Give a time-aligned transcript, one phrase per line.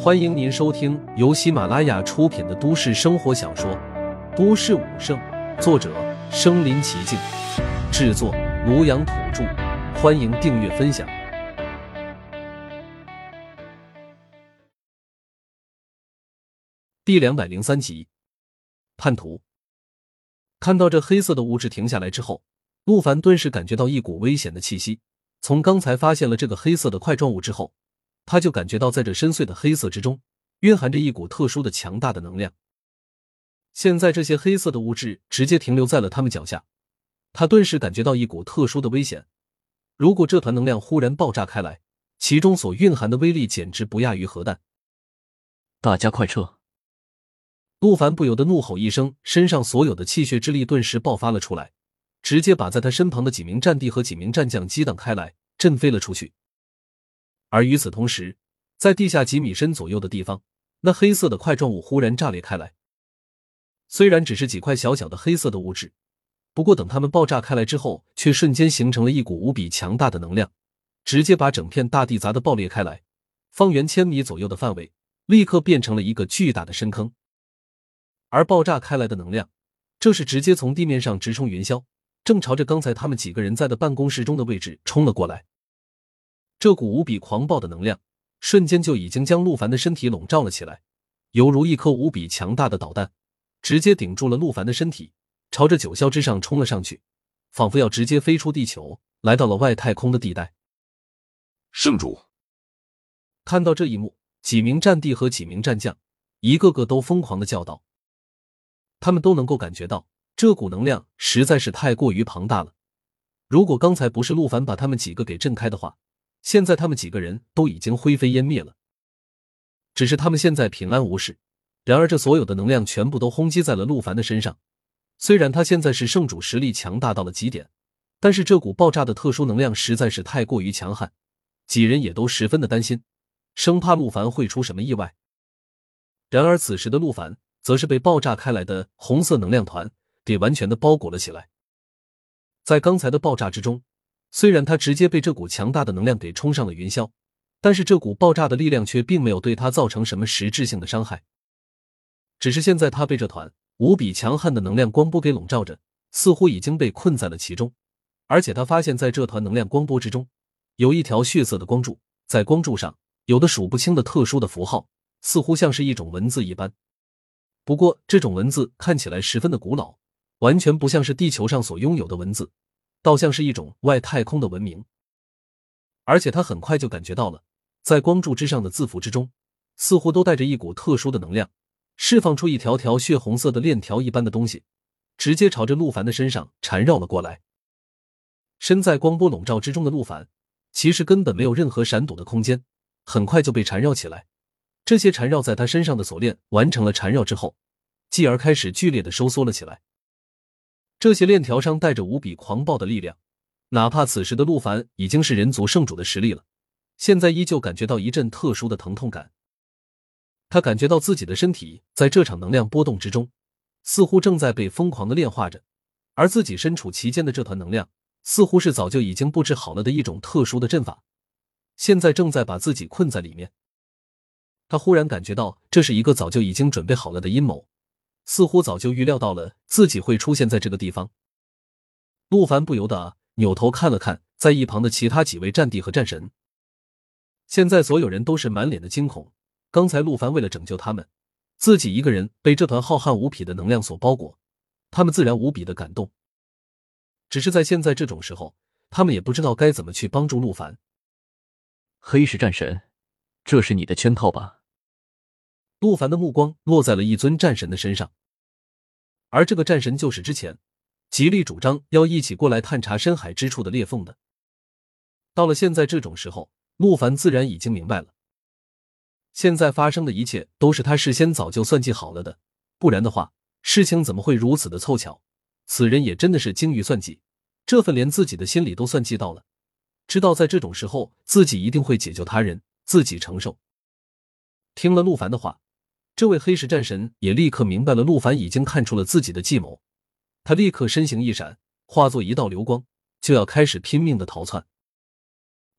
[0.00, 3.70] 欢迎您收听由喜马拉雅出品的都市生活小说
[4.36, 5.18] 《都市武圣》，
[5.60, 5.92] 作者：
[6.30, 7.18] 身临其境，
[7.92, 8.32] 制作：
[8.66, 9.44] 庐阳土著。
[10.00, 11.06] 欢迎订阅分享。
[17.04, 18.06] 第两百零三集，
[18.96, 19.40] 叛徒。
[20.60, 22.42] 看到这黑色的物质停下来之后，
[22.84, 25.00] 陆凡顿时感觉到一股危险的气息。
[25.40, 27.72] 从刚才发现了这个黑色的块状物之后。
[28.30, 30.20] 他就感觉到，在这深邃的黑色之中，
[30.60, 32.52] 蕴含着一股特殊的、强大的能量。
[33.72, 36.66] 现在这些黑色的物质直接停留在了他们脚下，
[37.32, 39.24] 他顿时感觉到一股特殊的危险。
[39.96, 41.80] 如果这团能量忽然爆炸开来，
[42.18, 44.60] 其中所蕴含的威力简直不亚于核弹。
[45.80, 46.58] 大家快撤！
[47.80, 51.72] 陆凡不由得怒吼一声，身上所有的气血之力顿时爆发了出来，
[52.20, 56.34] 直接把在他身旁的几名战地和几名战将激荡开来，震飞了出去。
[57.50, 58.36] 而与此同时，
[58.76, 60.42] 在地下几米深左右的地方，
[60.80, 62.74] 那黑色的块状物忽然炸裂开来。
[63.88, 65.92] 虽然只是几块小小的黑色的物质，
[66.52, 70.52] 不过等它们爆炸开来之后，却瞬间形成了一股无比强大的能量，
[71.04, 73.02] 直接把整片大地砸得爆裂开来。
[73.50, 74.92] 方圆千米左右的范围
[75.26, 77.12] 立刻变成了一个巨大的深坑。
[78.28, 79.48] 而爆炸开来的能量，
[79.98, 81.82] 这是直接从地面上直冲云霄，
[82.22, 85.46] 正朝着刚才他们几个人在的办公室中的位置冲了过来。
[86.58, 88.00] 这股无比狂暴的能量，
[88.40, 90.82] 瞬间就已经将陆凡的身体笼罩了起来，
[91.30, 93.12] 犹如一颗无比强大的导弹，
[93.62, 95.12] 直接顶住了陆凡的身体，
[95.52, 97.00] 朝着九霄之上冲了上去，
[97.52, 100.52] 仿佛要直接飞出地球，来到了外太空的地带。
[101.70, 102.22] 圣主
[103.44, 105.96] 看到这一幕，几名战帝和几名战将，
[106.40, 107.84] 一个个都疯狂的叫道
[108.98, 112.74] ：“他们都能够感觉到这股能量实在是太过于庞大了，
[113.46, 115.96] 如果刚才不是陆凡把他们几个给震开的话。”
[116.42, 118.76] 现在他们几个人都已经灰飞烟灭了，
[119.94, 121.38] 只是他们现在平安无事。
[121.84, 124.58] 然而，这所有的能量全部都轰击在了陆凡的身上。
[125.16, 127.70] 虽然他现在是圣主，实力强大到了极点，
[128.20, 131.12] 但是这股爆炸的特殊能量实在是太过于强悍，
[131.66, 133.02] 几人也都十分的担心，
[133.54, 135.14] 生怕陆凡会出什么意外。
[136.30, 139.90] 然而，此时的陆凡则是被爆炸开来的红色能量团
[140.24, 141.48] 给完全的包裹了起来，
[142.62, 143.82] 在刚才的爆炸之中。
[144.30, 147.10] 虽然他直接被这股强大的能量给冲上了云霄，
[147.60, 151.22] 但是这股爆炸的力量却并没有对他造成什么实质性的伤害。
[152.38, 155.78] 只是现在他被这团无比强悍的能量光波给笼罩着，
[156.12, 157.72] 似乎已经被困在了其中。
[158.26, 160.28] 而且他发现，在这团能量光波之中，
[160.76, 164.88] 有一条血色的光柱，在光柱上有的数不清的特殊的符号，
[165.22, 166.72] 似乎像是一种文字一般。
[167.64, 169.96] 不过，这种文字看起来十分的古老，
[170.40, 172.50] 完全不像是地球上所拥有的文字。
[173.02, 174.84] 倒像是一种外太空的文明，
[176.04, 177.42] 而且他很快就感觉到了，
[177.82, 179.30] 在光柱之上的字符之中，
[179.76, 181.50] 似乎都带着一股特殊的能量，
[181.96, 184.64] 释放出一条条血红色的链条一般的东西，
[185.16, 187.40] 直接朝着陆凡的身上缠绕了过来。
[188.58, 190.28] 身在光波笼罩之中的陆凡，
[190.72, 192.64] 其实根本没有任何闪躲的空间，
[193.04, 194.26] 很快就被缠绕起来。
[194.84, 197.56] 这些缠绕在他身上的锁链完成了缠绕之后，
[198.10, 199.82] 继而开始剧烈的收缩了起来。
[201.00, 203.16] 这些链条上带着无比狂暴的力量，
[203.68, 206.44] 哪怕此时的陆凡已经是人族圣主的实力了，
[206.96, 209.30] 现在依旧感觉到一阵特殊的疼痛感。
[210.48, 213.30] 他感觉到自己的身体在这场能量波动之中，
[213.84, 215.62] 似乎正在被疯狂的炼化着，
[216.14, 217.88] 而自己身处其间的这团能量，
[218.24, 221.04] 似乎是早就已经布置好了的一种特殊的阵法，
[221.76, 223.52] 现在正在把自己困在里面。
[224.68, 227.68] 他忽然感觉到这是一个早就已经准备好了的阴谋。
[228.28, 231.10] 似乎早就预料到了自己会出现在这个地方，
[232.28, 236.30] 陆凡不由得扭头看了看在一旁的其他几位战帝和战神。
[237.46, 239.32] 现在所有人都是满脸的惊恐。
[239.70, 241.08] 刚才陆凡为了拯救他们，
[241.56, 244.38] 自己一个人被这团浩瀚无比的能量所包裹，
[244.90, 246.12] 他们自然无比的感动。
[247.30, 248.54] 只是在现在这种时候，
[248.90, 250.78] 他们也不知道该怎么去帮助陆凡。
[251.98, 252.82] 黑石战神，
[253.42, 254.56] 这是你的圈套吧？
[255.80, 258.12] 陆凡的目光落在了一尊战神的身上，
[259.30, 260.58] 而这个战神就是之前
[261.10, 264.16] 极力主张要一起过来探查深海之处的裂缝的。
[265.34, 268.14] 到了现在这种时候，陆凡自然已经明白了，
[269.32, 272.38] 现在发生的一切都是他事先早就算计好了的，
[272.78, 273.32] 不然的话，
[273.62, 275.22] 事情怎么会如此的凑巧？
[275.66, 277.20] 此人也真的是精于算计，
[277.66, 279.44] 这份连自己的心里都算计到了，
[280.06, 283.58] 知道在这种时候自己一定会解救他人，自己承受。
[284.74, 285.60] 听了陆凡的话。
[286.18, 289.80] 这位黑石战神也立刻明白了，陆凡已经看出了自己的计谋，
[290.42, 292.84] 他立刻身形一闪，化作一道流光，
[293.20, 294.66] 就要开始拼命的逃窜。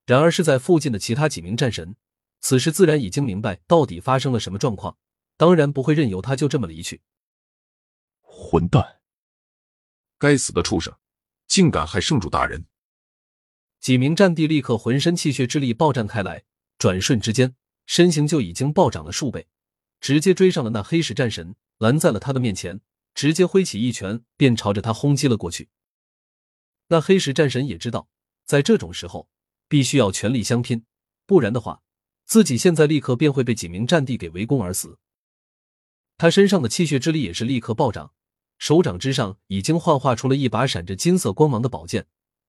[0.06, 1.98] 然而是在附近的其他几名战神
[2.40, 4.98] 此时自然已经明白到底发生了什么状况，
[5.36, 7.02] 当然不会任由他就这么离去。
[8.22, 9.02] 混蛋！
[10.18, 10.96] 该死的畜生，
[11.48, 12.66] 竟敢害圣主大人！
[13.82, 16.46] 几名战帝立刻浑身气血之力暴战开来，
[16.78, 19.46] 转瞬之间，身形就已经暴涨了数倍，
[20.00, 22.82] 直接追上了那黑石战神，拦在了他的面前，
[23.14, 25.70] 直接挥起一拳便朝着他轰击了过去。
[26.88, 28.10] 那黑石战神也知道，
[28.46, 29.30] 在这种时候
[29.68, 30.86] 必须要全力相拼，
[31.26, 31.82] 不然的话，
[32.26, 34.98] 自己现在立刻便会被几名战地给围攻而死。
[36.18, 38.14] 他身上的气血之力也是立刻暴涨。
[38.58, 42.08] 手掌之上已经幻化出了一把闪着金色光芒的宝剑，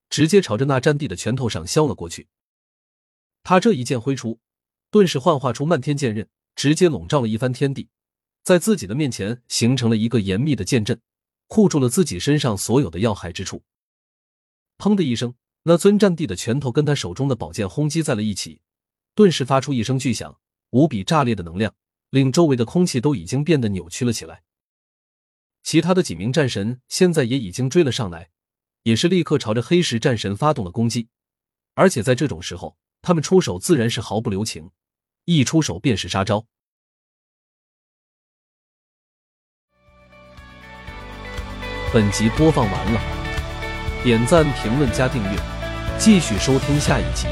[0.08, 2.26] 直接朝着那战地的拳头上削了过去。
[3.44, 4.41] 他这一剑挥出，
[4.91, 7.88] 顿时幻化出漫天剑刃，直接笼罩了一番天地，
[8.43, 11.00] 在自己的面前形成了一个严密的剑阵，
[11.49, 13.62] 护住了自己身上所有的要害之处。
[14.79, 18.61] 砰的一声，那尊战帝的拳头跟他手中的宝剑轰击在了一起，
[19.14, 20.38] 顿时发出一声巨响，
[20.70, 21.75] 无比炸裂的能量
[22.11, 24.43] 令周围的空气都已经变得扭曲了起来。
[25.62, 28.31] 其他的几名战神现在也已经追了上来，
[28.85, 31.08] 也是立刻朝着黑石战神发动了攻击。
[31.75, 34.70] 而且在这种时候，他们出手自然是毫不留情，
[35.25, 36.44] 一出手便是杀招。
[41.93, 43.00] 本集播放完了，
[44.05, 45.38] 点赞、评论、加订阅，
[45.99, 47.26] 继续收听下一集。